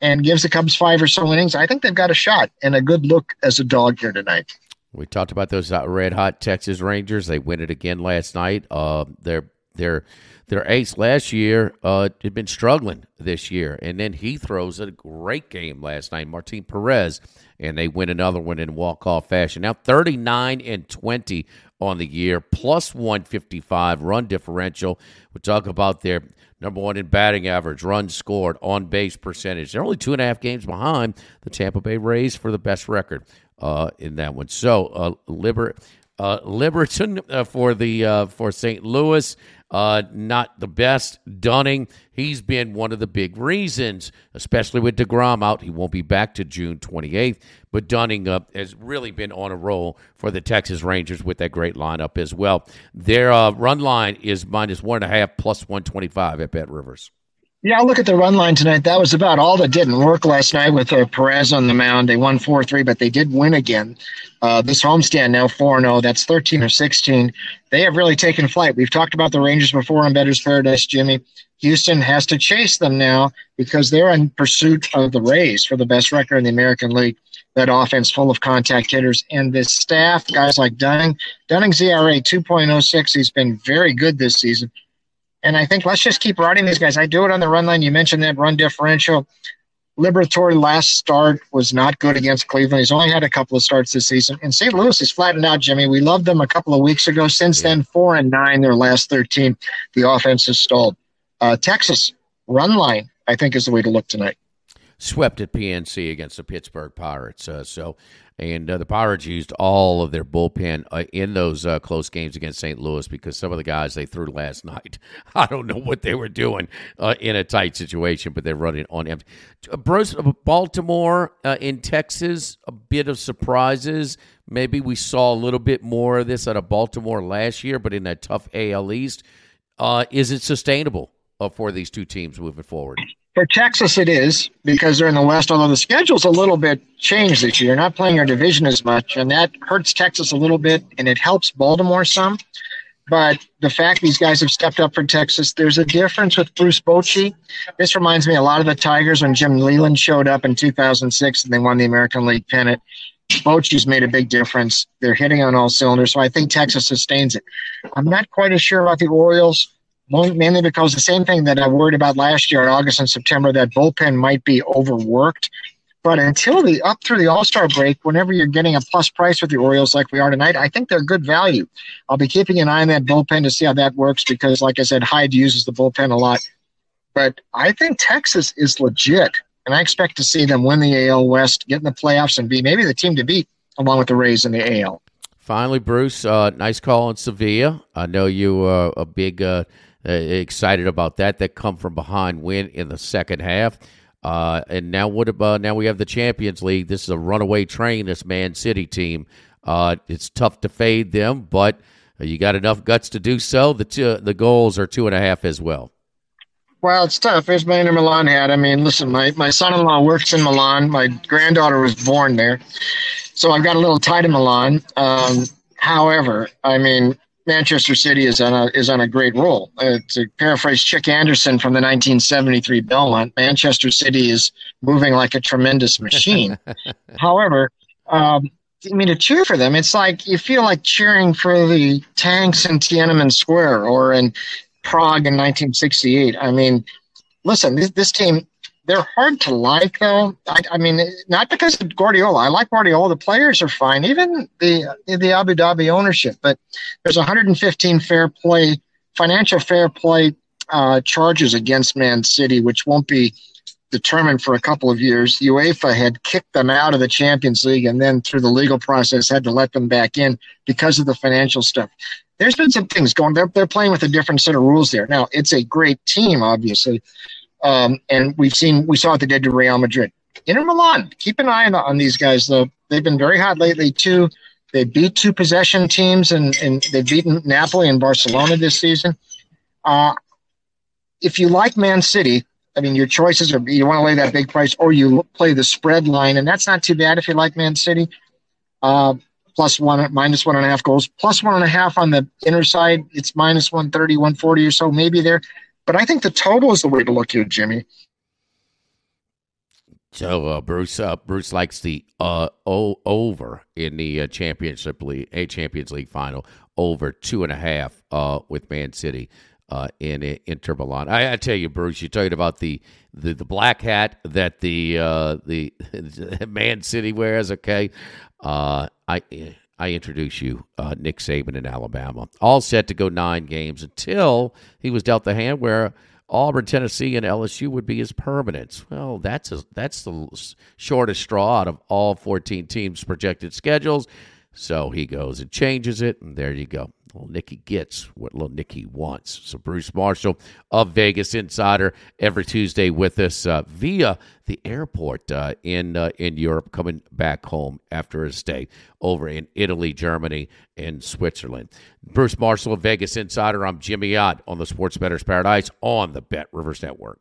and 0.00 0.24
gives 0.24 0.44
the 0.44 0.48
Cubs 0.48 0.74
five 0.74 1.02
or 1.02 1.06
so 1.06 1.30
innings, 1.30 1.54
I 1.54 1.66
think 1.66 1.82
they've 1.82 1.94
got 1.94 2.10
a 2.10 2.14
shot 2.14 2.50
and 2.62 2.74
a 2.74 2.80
good 2.80 3.04
look 3.04 3.34
as 3.42 3.60
a 3.60 3.64
dog 3.64 4.00
here 4.00 4.12
tonight. 4.12 4.50
We 4.92 5.06
talked 5.06 5.32
about 5.32 5.48
those 5.48 5.72
uh, 5.72 5.88
red 5.88 6.12
hot 6.12 6.40
Texas 6.40 6.80
Rangers. 6.80 7.26
They 7.26 7.38
win 7.38 7.60
it 7.60 7.70
again 7.70 7.98
last 7.98 8.34
night. 8.34 8.66
Uh, 8.70 9.06
they're 9.20 9.50
their 9.74 10.04
their 10.48 10.70
ace 10.70 10.98
last 10.98 11.32
year 11.32 11.72
uh, 11.82 12.10
had 12.22 12.34
been 12.34 12.46
struggling 12.46 13.04
this 13.18 13.50
year, 13.50 13.78
and 13.80 13.98
then 13.98 14.12
he 14.12 14.36
throws 14.36 14.80
a 14.80 14.90
great 14.90 15.48
game 15.48 15.80
last 15.80 16.12
night, 16.12 16.28
Martin 16.28 16.64
Perez, 16.64 17.22
and 17.58 17.78
they 17.78 17.88
win 17.88 18.10
another 18.10 18.40
one 18.40 18.58
in 18.58 18.74
walk 18.74 19.06
off 19.06 19.30
fashion. 19.30 19.62
Now 19.62 19.72
thirty 19.72 20.16
nine 20.16 20.60
and 20.60 20.86
twenty 20.88 21.46
on 21.80 21.96
the 21.98 22.06
year, 22.06 22.40
plus 22.40 22.94
one 22.94 23.24
fifty 23.24 23.60
five 23.60 24.02
run 24.02 24.26
differential. 24.26 24.98
We 25.32 25.40
talk 25.40 25.66
about 25.66 26.02
their 26.02 26.22
number 26.60 26.80
one 26.80 26.98
in 26.98 27.06
batting 27.06 27.48
average, 27.48 27.82
runs 27.82 28.14
scored, 28.14 28.58
on 28.60 28.86
base 28.86 29.16
percentage. 29.16 29.72
They're 29.72 29.82
only 29.82 29.96
two 29.96 30.12
and 30.12 30.20
a 30.20 30.26
half 30.26 30.38
games 30.40 30.66
behind 30.66 31.14
the 31.40 31.50
Tampa 31.50 31.80
Bay 31.80 31.96
Rays 31.96 32.36
for 32.36 32.50
the 32.52 32.58
best 32.58 32.88
record 32.88 33.24
uh, 33.62 33.90
in 33.98 34.16
that 34.16 34.34
one. 34.34 34.48
So, 34.48 34.86
uh, 34.86 35.14
Liber, 35.26 35.74
uh, 36.18 36.40
Liberatore 36.40 37.22
uh, 37.30 37.44
for 37.44 37.74
the 37.74 38.04
uh, 38.04 38.26
for 38.26 38.52
St. 38.52 38.84
Louis. 38.84 39.36
Uh, 39.70 40.02
not 40.12 40.60
the 40.60 40.68
best. 40.68 41.18
Dunning, 41.40 41.88
he's 42.12 42.42
been 42.42 42.74
one 42.74 42.92
of 42.92 42.98
the 42.98 43.06
big 43.06 43.38
reasons, 43.38 44.12
especially 44.34 44.80
with 44.80 44.96
DeGrom 44.96 45.42
out. 45.42 45.62
He 45.62 45.70
won't 45.70 45.92
be 45.92 46.02
back 46.02 46.34
to 46.34 46.44
June 46.44 46.76
28th. 46.76 47.38
But 47.70 47.88
Dunning 47.88 48.26
has 48.54 48.74
really 48.74 49.12
been 49.12 49.32
on 49.32 49.50
a 49.50 49.56
roll 49.56 49.96
for 50.16 50.30
the 50.30 50.42
Texas 50.42 50.82
Rangers 50.82 51.24
with 51.24 51.38
that 51.38 51.52
great 51.52 51.74
lineup 51.74 52.18
as 52.18 52.34
well. 52.34 52.68
Their 52.92 53.30
run 53.30 53.78
line 53.78 54.16
is 54.16 54.44
minus 54.44 54.82
one 54.82 55.02
and 55.02 55.10
a 55.10 55.16
half, 55.16 55.38
plus 55.38 55.66
125 55.66 56.42
at 56.42 56.50
Bet 56.50 56.68
Rivers. 56.68 57.10
Yeah, 57.64 57.78
I'll 57.78 57.86
look 57.86 58.00
at 58.00 58.06
the 58.06 58.16
run 58.16 58.34
line 58.34 58.56
tonight. 58.56 58.82
That 58.82 58.98
was 58.98 59.14
about 59.14 59.38
all 59.38 59.56
that 59.58 59.70
didn't 59.70 59.96
work 59.96 60.24
last 60.24 60.52
night 60.52 60.70
with 60.70 60.92
uh, 60.92 61.06
Perez 61.06 61.52
on 61.52 61.68
the 61.68 61.74
mound. 61.74 62.08
They 62.08 62.16
won 62.16 62.40
4 62.40 62.64
3, 62.64 62.82
but 62.82 62.98
they 62.98 63.08
did 63.08 63.32
win 63.32 63.54
again. 63.54 63.96
Uh, 64.42 64.62
this 64.62 64.82
homestand 64.82 65.30
now 65.30 65.46
4 65.46 65.80
0. 65.80 66.00
That's 66.00 66.24
13 66.24 66.64
or 66.64 66.68
16. 66.68 67.32
They 67.70 67.82
have 67.82 67.94
really 67.94 68.16
taken 68.16 68.48
flight. 68.48 68.74
We've 68.74 68.90
talked 68.90 69.14
about 69.14 69.30
the 69.30 69.40
Rangers 69.40 69.70
before 69.70 70.04
on 70.04 70.12
Bettor's 70.12 70.40
Paradise, 70.40 70.84
Jimmy. 70.86 71.20
Houston 71.58 72.00
has 72.00 72.26
to 72.26 72.36
chase 72.36 72.78
them 72.78 72.98
now 72.98 73.30
because 73.56 73.90
they're 73.90 74.10
in 74.10 74.30
pursuit 74.30 74.88
of 74.94 75.12
the 75.12 75.22
Rays 75.22 75.64
for 75.64 75.76
the 75.76 75.86
best 75.86 76.10
record 76.10 76.38
in 76.38 76.44
the 76.44 76.50
American 76.50 76.90
League. 76.90 77.16
That 77.54 77.68
offense 77.70 78.10
full 78.10 78.30
of 78.30 78.40
contact 78.40 78.90
hitters 78.90 79.24
and 79.30 79.52
this 79.52 79.72
staff, 79.72 80.26
guys 80.26 80.58
like 80.58 80.76
Dunning. 80.78 81.16
Dunning's 81.46 81.80
ERA 81.80 82.14
2.06. 82.14 83.14
He's 83.14 83.30
been 83.30 83.60
very 83.64 83.94
good 83.94 84.18
this 84.18 84.34
season. 84.34 84.72
And 85.42 85.56
I 85.56 85.66
think 85.66 85.84
let's 85.84 86.00
just 86.00 86.20
keep 86.20 86.38
riding 86.38 86.64
these 86.64 86.78
guys. 86.78 86.96
I 86.96 87.06
do 87.06 87.24
it 87.24 87.30
on 87.30 87.40
the 87.40 87.48
run 87.48 87.66
line. 87.66 87.82
You 87.82 87.90
mentioned 87.90 88.22
that 88.22 88.38
run 88.38 88.56
differential. 88.56 89.26
Liberatore 89.98 90.58
last 90.58 90.90
start 90.90 91.40
was 91.52 91.74
not 91.74 91.98
good 91.98 92.16
against 92.16 92.48
Cleveland. 92.48 92.78
He's 92.80 92.92
only 92.92 93.10
had 93.10 93.22
a 93.22 93.28
couple 93.28 93.56
of 93.56 93.62
starts 93.62 93.92
this 93.92 94.08
season. 94.08 94.38
And 94.42 94.54
St. 94.54 94.72
Louis 94.72 95.00
is 95.00 95.12
flattened 95.12 95.44
out, 95.44 95.60
Jimmy. 95.60 95.86
We 95.86 96.00
loved 96.00 96.24
them 96.24 96.40
a 96.40 96.46
couple 96.46 96.72
of 96.72 96.80
weeks 96.80 97.06
ago. 97.06 97.28
Since 97.28 97.62
then, 97.62 97.82
four 97.82 98.16
and 98.16 98.30
nine, 98.30 98.62
their 98.62 98.74
last 98.74 99.10
13. 99.10 99.56
The 99.94 100.08
offense 100.08 100.46
has 100.46 100.60
stalled. 100.60 100.96
Uh, 101.40 101.56
Texas, 101.56 102.12
run 102.46 102.74
line, 102.76 103.10
I 103.28 103.36
think, 103.36 103.54
is 103.54 103.66
the 103.66 103.70
way 103.70 103.82
to 103.82 103.90
look 103.90 104.06
tonight. 104.08 104.38
Swept 104.98 105.40
at 105.40 105.52
PNC 105.52 106.10
against 106.10 106.36
the 106.36 106.44
Pittsburgh 106.44 106.94
Pirates. 106.94 107.48
Uh, 107.48 107.64
so 107.64 107.96
and 108.42 108.68
uh, 108.68 108.76
the 108.76 108.84
Pirates 108.84 109.24
used 109.24 109.52
all 109.52 110.02
of 110.02 110.10
their 110.10 110.24
bullpen 110.24 110.84
uh, 110.90 111.04
in 111.12 111.34
those 111.34 111.64
uh, 111.64 111.78
close 111.78 112.10
games 112.10 112.34
against 112.34 112.58
St. 112.58 112.78
Louis 112.78 113.06
because 113.06 113.36
some 113.36 113.52
of 113.52 113.58
the 113.58 113.64
guys 113.64 113.94
they 113.94 114.04
threw 114.04 114.26
last 114.26 114.64
night, 114.64 114.98
I 115.34 115.46
don't 115.46 115.66
know 115.66 115.78
what 115.78 116.02
they 116.02 116.14
were 116.14 116.28
doing 116.28 116.68
uh, 116.98 117.14
in 117.20 117.36
a 117.36 117.44
tight 117.44 117.76
situation, 117.76 118.32
but 118.32 118.42
they're 118.42 118.56
running 118.56 118.86
on 118.90 119.06
empty. 119.06 119.26
Uh, 119.70 119.76
uh, 119.76 120.32
Baltimore 120.44 121.32
in 121.60 121.80
Texas, 121.80 122.58
a 122.66 122.72
bit 122.72 123.06
of 123.06 123.18
surprises. 123.18 124.18
Maybe 124.48 124.80
we 124.80 124.96
saw 124.96 125.32
a 125.32 125.36
little 125.36 125.60
bit 125.60 125.84
more 125.84 126.18
of 126.18 126.26
this 126.26 126.48
out 126.48 126.56
of 126.56 126.68
Baltimore 126.68 127.22
last 127.22 127.62
year, 127.62 127.78
but 127.78 127.94
in 127.94 128.02
that 128.04 128.22
tough 128.22 128.48
AL 128.52 128.92
East, 128.92 129.22
is 130.10 130.32
it 130.32 130.42
sustainable 130.42 131.12
for 131.52 131.70
these 131.70 131.90
two 131.90 132.04
teams 132.04 132.40
moving 132.40 132.64
forward? 132.64 132.98
For 133.34 133.46
Texas, 133.46 133.96
it 133.96 134.10
is 134.10 134.50
because 134.62 134.98
they're 134.98 135.08
in 135.08 135.14
the 135.14 135.22
West, 135.22 135.50
although 135.50 135.68
the 135.68 135.76
schedule's 135.76 136.26
a 136.26 136.30
little 136.30 136.58
bit 136.58 136.82
changed 136.98 137.42
this 137.42 137.60
year. 137.62 137.70
They're 137.70 137.76
Not 137.76 137.96
playing 137.96 138.16
your 138.16 138.26
division 138.26 138.66
as 138.66 138.84
much, 138.84 139.16
and 139.16 139.30
that 139.30 139.52
hurts 139.62 139.94
Texas 139.94 140.32
a 140.32 140.36
little 140.36 140.58
bit, 140.58 140.84
and 140.98 141.08
it 141.08 141.16
helps 141.16 141.50
Baltimore 141.50 142.04
some. 142.04 142.36
But 143.08 143.44
the 143.60 143.70
fact 143.70 144.02
these 144.02 144.18
guys 144.18 144.40
have 144.40 144.50
stepped 144.50 144.80
up 144.80 144.94
for 144.94 145.02
Texas, 145.04 145.54
there's 145.54 145.78
a 145.78 145.84
difference 145.84 146.36
with 146.36 146.54
Bruce 146.54 146.80
Bochy. 146.80 147.34
This 147.78 147.94
reminds 147.94 148.28
me 148.28 148.36
a 148.36 148.42
lot 148.42 148.60
of 148.60 148.66
the 148.66 148.74
Tigers 148.74 149.22
when 149.22 149.34
Jim 149.34 149.58
Leyland 149.58 149.98
showed 149.98 150.28
up 150.28 150.44
in 150.44 150.54
2006 150.54 151.44
and 151.44 151.52
they 151.52 151.58
won 151.58 151.78
the 151.78 151.84
American 151.84 152.26
League 152.26 152.46
pennant. 152.48 152.80
Bochy's 153.30 153.86
made 153.86 154.02
a 154.02 154.08
big 154.08 154.28
difference. 154.28 154.86
They're 155.00 155.14
hitting 155.14 155.42
on 155.42 155.54
all 155.54 155.68
cylinders, 155.68 156.12
so 156.12 156.20
I 156.20 156.28
think 156.28 156.50
Texas 156.50 156.86
sustains 156.86 157.34
it. 157.34 157.42
I'm 157.96 158.04
not 158.04 158.30
quite 158.30 158.52
as 158.52 158.62
sure 158.62 158.82
about 158.82 158.98
the 158.98 159.08
Orioles 159.08 159.68
mainly 160.12 160.60
because 160.60 160.94
the 160.94 161.00
same 161.00 161.24
thing 161.24 161.44
that 161.44 161.58
I 161.58 161.68
worried 161.68 161.94
about 161.94 162.16
last 162.16 162.52
year 162.52 162.62
in 162.62 162.68
August 162.68 163.00
and 163.00 163.08
September, 163.08 163.52
that 163.52 163.70
bullpen 163.70 164.16
might 164.16 164.44
be 164.44 164.62
overworked. 164.62 165.50
But 166.02 166.18
until 166.18 166.62
the 166.62 166.82
up 166.82 167.02
through 167.04 167.18
the 167.18 167.28
All 167.28 167.44
Star 167.44 167.68
break, 167.68 167.98
whenever 168.04 168.32
you're 168.32 168.46
getting 168.46 168.74
a 168.74 168.80
plus 168.80 169.08
price 169.08 169.40
with 169.40 169.50
the 169.50 169.56
Orioles 169.56 169.94
like 169.94 170.10
we 170.12 170.18
are 170.18 170.30
tonight, 170.30 170.56
I 170.56 170.68
think 170.68 170.88
they're 170.88 171.02
good 171.02 171.24
value. 171.24 171.66
I'll 172.08 172.16
be 172.16 172.28
keeping 172.28 172.60
an 172.60 172.68
eye 172.68 172.82
on 172.82 172.88
that 172.88 173.04
bullpen 173.04 173.44
to 173.44 173.50
see 173.50 173.64
how 173.64 173.72
that 173.74 173.94
works 173.94 174.24
because, 174.24 174.60
like 174.60 174.78
I 174.80 174.82
said, 174.82 175.04
Hyde 175.04 175.32
uses 175.32 175.64
the 175.64 175.72
bullpen 175.72 176.10
a 176.10 176.16
lot. 176.16 176.40
But 177.14 177.40
I 177.54 177.72
think 177.72 177.98
Texas 178.00 178.52
is 178.56 178.80
legit, 178.80 179.36
and 179.64 179.74
I 179.74 179.80
expect 179.80 180.16
to 180.16 180.24
see 180.24 180.44
them 180.44 180.64
win 180.64 180.80
the 180.80 181.08
AL 181.08 181.28
West, 181.28 181.66
get 181.68 181.76
in 181.76 181.84
the 181.84 181.92
playoffs, 181.92 182.36
and 182.36 182.48
be 182.48 182.62
maybe 182.62 182.84
the 182.84 182.94
team 182.94 183.14
to 183.16 183.24
beat 183.24 183.48
along 183.78 183.98
with 183.98 184.08
the 184.08 184.16
Rays 184.16 184.44
in 184.44 184.52
the 184.52 184.82
AL. 184.82 185.00
Finally, 185.38 185.78
Bruce, 185.80 186.24
uh, 186.24 186.50
nice 186.50 186.80
call 186.80 187.08
on 187.08 187.16
Sevilla. 187.16 187.82
I 187.94 188.06
know 188.06 188.26
you 188.26 188.64
are 188.64 188.92
a 188.96 189.04
big. 189.04 189.40
Uh, 189.40 189.64
uh, 190.06 190.12
excited 190.12 190.86
about 190.86 191.16
that. 191.18 191.38
That 191.38 191.54
come 191.54 191.76
from 191.76 191.94
behind 191.94 192.42
win 192.42 192.68
in 192.68 192.88
the 192.88 192.98
second 192.98 193.40
half. 193.40 193.78
Uh, 194.22 194.62
and 194.68 194.90
now 194.90 195.08
what 195.08 195.28
about 195.28 195.60
now 195.60 195.74
we 195.74 195.86
have 195.86 195.98
the 195.98 196.04
Champions 196.04 196.62
League. 196.62 196.88
This 196.88 197.02
is 197.02 197.10
a 197.10 197.18
runaway 197.18 197.64
train. 197.64 198.06
This 198.06 198.24
Man 198.24 198.54
City 198.54 198.86
team. 198.86 199.26
Uh, 199.64 199.96
it's 200.08 200.28
tough 200.28 200.60
to 200.60 200.68
fade 200.68 201.12
them, 201.12 201.42
but 201.42 201.80
you 202.18 202.38
got 202.38 202.54
enough 202.54 202.84
guts 202.84 203.08
to 203.10 203.20
do 203.20 203.38
so. 203.38 203.72
The 203.72 203.84
two, 203.84 204.16
the 204.16 204.34
goals 204.34 204.78
are 204.78 204.86
two 204.86 205.06
and 205.06 205.14
a 205.14 205.18
half 205.18 205.44
as 205.44 205.60
well. 205.60 205.92
Well, 206.80 207.04
it's 207.04 207.18
tough. 207.18 207.48
As 207.48 207.64
my 207.64 207.78
Inter 207.78 207.92
Milan 207.92 208.26
had. 208.26 208.50
I 208.50 208.56
mean, 208.56 208.82
listen, 208.82 209.10
my, 209.10 209.30
my 209.36 209.50
son-in-law 209.50 210.02
works 210.02 210.32
in 210.32 210.42
Milan. 210.42 210.90
My 210.90 211.06
granddaughter 211.06 211.80
was 211.80 211.94
born 211.94 212.34
there, 212.34 212.58
so 213.34 213.52
I've 213.52 213.62
got 213.62 213.76
a 213.76 213.78
little 213.78 213.98
tie 213.98 214.22
to 214.22 214.28
Milan. 214.28 214.82
Um, 214.96 215.44
however, 215.76 216.48
I 216.64 216.78
mean, 216.78 217.16
Manchester 217.46 217.94
City 217.94 218.26
is 218.26 218.40
on 218.40 218.52
a 218.52 218.66
is 218.74 218.88
on 218.88 219.00
a 219.00 219.08
great 219.08 219.34
roll. 219.34 219.70
Uh, 219.78 219.98
to 220.10 220.28
paraphrase 220.38 220.80
Chic 220.80 221.08
Anderson 221.08 221.58
from 221.58 221.72
the 221.72 221.80
1973 221.80 222.80
Belmont, 222.80 223.32
Manchester 223.36 223.90
City 223.90 224.30
is 224.30 224.52
moving 224.80 225.14
like 225.14 225.34
a 225.34 225.40
tremendous 225.40 226.00
machine. 226.00 226.58
However, 227.18 227.70
um, 228.08 228.50
I 228.90 228.94
mean 228.94 229.08
to 229.08 229.16
cheer 229.16 229.44
for 229.44 229.56
them, 229.56 229.74
it's 229.74 229.94
like 229.94 230.26
you 230.26 230.38
feel 230.38 230.62
like 230.62 230.82
cheering 230.82 231.34
for 231.34 231.66
the 231.66 232.02
tanks 232.16 232.64
in 232.64 232.78
Tiananmen 232.78 233.32
Square 233.32 233.86
or 233.86 234.12
in 234.12 234.32
Prague 234.82 235.26
in 235.26 235.36
1968. 235.36 236.36
I 236.40 236.50
mean, 236.50 236.84
listen, 237.44 237.76
this, 237.76 237.90
this 237.90 238.12
team 238.12 238.46
they're 238.92 239.08
hard 239.14 239.40
to 239.40 239.54
like, 239.54 239.98
though. 240.00 240.36
I, 240.46 240.60
I, 240.72 240.76
mean, 240.76 241.00
not 241.26 241.48
because 241.48 241.80
of 241.80 241.96
Guardiola. 241.96 242.44
I 242.44 242.48
like 242.48 242.68
Guardiola. 242.68 243.08
The 243.08 243.16
players 243.16 243.62
are 243.62 243.68
fine, 243.68 244.04
even 244.04 244.50
the 244.58 244.94
the 245.06 245.32
Abu 245.32 245.54
Dhabi 245.54 245.88
ownership. 245.88 246.36
But 246.42 246.58
there's 247.02 247.16
115 247.16 248.00
fair 248.00 248.28
play, 248.28 248.76
financial 249.16 249.60
fair 249.60 249.88
play 249.88 250.34
uh, 250.68 251.00
charges 251.06 251.54
against 251.54 251.96
Man 251.96 252.22
City, 252.22 252.60
which 252.60 252.84
won't 252.86 253.06
be 253.06 253.32
determined 253.90 254.42
for 254.42 254.52
a 254.52 254.60
couple 254.60 254.90
of 254.90 255.00
years. 255.00 255.38
UEFA 255.38 255.94
had 255.94 256.22
kicked 256.22 256.52
them 256.52 256.68
out 256.68 256.92
of 256.92 257.00
the 257.00 257.08
Champions 257.08 257.64
League, 257.64 257.86
and 257.86 257.98
then 257.98 258.20
through 258.20 258.40
the 258.40 258.50
legal 258.50 258.78
process, 258.78 259.30
had 259.30 259.44
to 259.44 259.50
let 259.50 259.72
them 259.72 259.88
back 259.88 260.18
in 260.18 260.38
because 260.66 260.98
of 260.98 261.06
the 261.06 261.14
financial 261.14 261.62
stuff. 261.62 261.88
There's 262.36 262.56
been 262.56 262.70
some 262.70 262.88
things 262.88 263.14
going. 263.14 263.32
They're 263.32 263.50
they're 263.54 263.66
playing 263.66 263.92
with 263.92 264.02
a 264.02 264.08
different 264.08 264.42
set 264.42 264.54
of 264.54 264.60
rules 264.60 264.90
there. 264.90 265.06
Now 265.06 265.28
it's 265.32 265.54
a 265.54 265.64
great 265.64 266.04
team, 266.04 266.42
obviously 266.42 267.00
um, 267.62 268.00
and 268.08 268.34
we've 268.36 268.54
seen 268.54 268.86
we 268.86 268.96
saw 268.96 269.10
what 269.10 269.20
they 269.20 269.26
did 269.26 269.42
to 269.44 269.50
Real 269.50 269.78
Madrid. 269.78 270.12
Inter 270.46 270.64
Milan, 270.64 271.10
keep 271.18 271.38
an 271.38 271.48
eye 271.48 271.66
on, 271.66 271.74
on 271.74 271.98
these 271.98 272.16
guys 272.16 272.46
though. 272.46 272.68
They've 272.88 273.02
been 273.02 273.18
very 273.18 273.38
hot 273.38 273.58
lately 273.58 273.92
too. 273.92 274.28
They 274.72 274.84
beat 274.84 275.14
two 275.16 275.32
possession 275.32 275.88
teams 275.88 276.32
and, 276.32 276.56
and 276.62 276.82
they've 276.92 277.06
beaten 277.06 277.42
Napoli 277.44 277.88
and 277.88 278.00
Barcelona 278.00 278.56
this 278.56 278.80
season. 278.80 279.16
Uh, 279.84 280.14
if 281.20 281.38
you 281.38 281.48
like 281.48 281.76
Man 281.76 282.02
City, 282.02 282.44
I 282.76 282.80
mean, 282.80 282.94
your 282.94 283.06
choices 283.06 283.52
are 283.52 283.60
you 283.60 283.86
want 283.86 283.98
to 283.98 284.04
lay 284.04 284.14
that 284.14 284.32
big 284.32 284.48
price 284.48 284.74
or 284.78 284.92
you 284.92 285.24
play 285.34 285.52
the 285.52 285.64
spread 285.64 286.08
line, 286.08 286.36
and 286.36 286.48
that's 286.48 286.66
not 286.66 286.82
too 286.82 286.94
bad 286.94 287.18
if 287.18 287.28
you 287.28 287.34
like 287.34 287.56
Man 287.56 287.76
City. 287.76 288.08
Uh, 288.80 289.14
plus 289.54 289.78
one, 289.78 290.12
minus 290.12 290.46
one 290.46 290.56
and 290.56 290.64
a 290.64 290.68
half 290.68 290.82
goals, 290.82 291.06
plus 291.06 291.42
one 291.42 291.54
and 291.54 291.64
a 291.64 291.68
half 291.68 291.98
on 291.98 292.10
the 292.10 292.26
Inter 292.42 292.62
side. 292.62 293.00
It's 293.12 293.36
minus 293.36 293.70
130, 293.70 294.16
140 294.16 294.66
or 294.66 294.70
so, 294.70 294.90
maybe 294.90 295.20
there. 295.20 295.42
But 295.86 295.96
I 295.96 296.04
think 296.04 296.22
the 296.22 296.30
total 296.30 296.72
is 296.72 296.82
the 296.82 296.88
way 296.88 297.02
to 297.04 297.12
look 297.12 297.32
here, 297.32 297.44
Jimmy. 297.44 297.84
So 300.12 300.46
uh, 300.46 300.60
Bruce, 300.60 301.00
uh, 301.00 301.16
Bruce 301.16 301.52
likes 301.54 301.80
the 301.80 302.04
uh, 302.20 302.50
o- 302.66 303.00
over 303.06 303.62
in 303.74 303.96
the 303.96 304.20
uh, 304.20 304.26
championship 304.26 305.02
league, 305.02 305.28
a 305.32 305.46
Champions 305.46 305.90
League 305.90 306.10
final, 306.10 306.44
over 306.76 307.12
two 307.12 307.44
and 307.44 307.52
a 307.52 307.56
half 307.56 308.02
uh, 308.10 308.40
with 308.48 308.68
Man 308.68 308.92
City 308.92 309.30
uh, 309.70 309.88
in 310.00 310.38
Inter 310.44 310.74
Milan. 310.74 311.08
I, 311.08 311.32
I, 311.32 311.36
tell 311.36 311.54
you, 311.56 311.70
Bruce, 311.70 312.02
you 312.02 312.10
talking 312.10 312.34
about 312.34 312.58
the, 312.58 312.82
the, 313.14 313.32
the 313.32 313.46
black 313.46 313.80
hat 313.80 314.20
that 314.24 314.60
the 314.60 314.96
the 315.46 316.46
Man 316.46 316.82
City 316.82 317.14
wears. 317.14 317.50
Okay, 317.50 317.90
I 318.42 319.22
I 319.78 319.92
introduce 319.92 320.40
you 320.40 320.66
uh, 320.78 320.94
Nick 320.98 321.18
Saban 321.18 321.56
in 321.56 321.66
Alabama, 321.66 322.28
all 322.40 322.60
set 322.60 322.86
to 322.88 322.94
go 322.94 323.08
nine 323.08 323.46
games 323.46 323.82
until 323.82 324.54
he 324.78 324.90
was 324.90 325.02
dealt 325.02 325.24
the 325.24 325.34
hand 325.34 325.60
where 325.60 325.92
Auburn, 326.28 326.64
Tennessee, 326.64 327.14
and 327.16 327.26
LSU 327.26 327.68
would 327.68 327.84
be 327.84 327.98
his 327.98 328.12
permanents. 328.12 328.84
Well, 328.88 329.18
that's 329.18 329.52
a, 329.52 329.62
that's 329.74 330.02
the 330.02 330.28
shortest 330.76 331.20
straw 331.20 331.60
out 331.60 331.68
of 331.68 331.78
all 331.88 332.14
14 332.14 332.66
teams' 332.66 333.04
projected 333.04 333.52
schedules. 333.52 334.06
So 334.54 334.90
he 334.90 335.06
goes 335.06 335.40
and 335.40 335.50
changes 335.50 336.02
it, 336.02 336.20
and 336.20 336.36
there 336.36 336.52
you 336.52 336.66
go. 336.66 336.92
Little 337.14 337.30
Nicky 337.30 337.56
gets 337.56 338.04
what 338.16 338.32
little 338.32 338.48
Nicky 338.48 338.86
wants. 338.86 339.40
So 339.44 339.58
Bruce 339.58 339.92
Marshall 339.94 340.38
of 340.70 340.90
Vegas 340.90 341.34
Insider 341.34 341.92
every 342.18 342.44
Tuesday 342.44 342.88
with 342.88 343.18
us 343.18 343.44
uh, 343.44 343.62
via 343.66 344.18
the 344.46 344.58
airport 344.64 345.30
uh, 345.30 345.54
in 345.62 345.96
uh, 345.96 346.10
in 346.18 346.38
Europe, 346.38 346.72
coming 346.72 347.02
back 347.12 347.44
home 347.46 347.80
after 347.90 348.24
a 348.24 348.32
stay 348.32 348.68
over 349.00 349.28
in 349.28 349.46
Italy, 349.54 349.92
Germany, 349.92 350.48
and 350.76 351.04
Switzerland. 351.04 351.68
Bruce 352.02 352.38
Marshall 352.38 352.72
of 352.72 352.80
Vegas 352.80 353.16
Insider. 353.16 353.66
I'm 353.66 353.78
Jimmy 353.78 354.16
Ott 354.16 354.42
on 354.48 354.58
the 354.58 354.66
Sports 354.66 354.96
Bettor's 354.96 355.22
Paradise 355.22 355.70
on 355.82 356.12
the 356.14 356.22
Bet 356.22 356.46
Rivers 356.52 356.82
Network. 356.82 357.20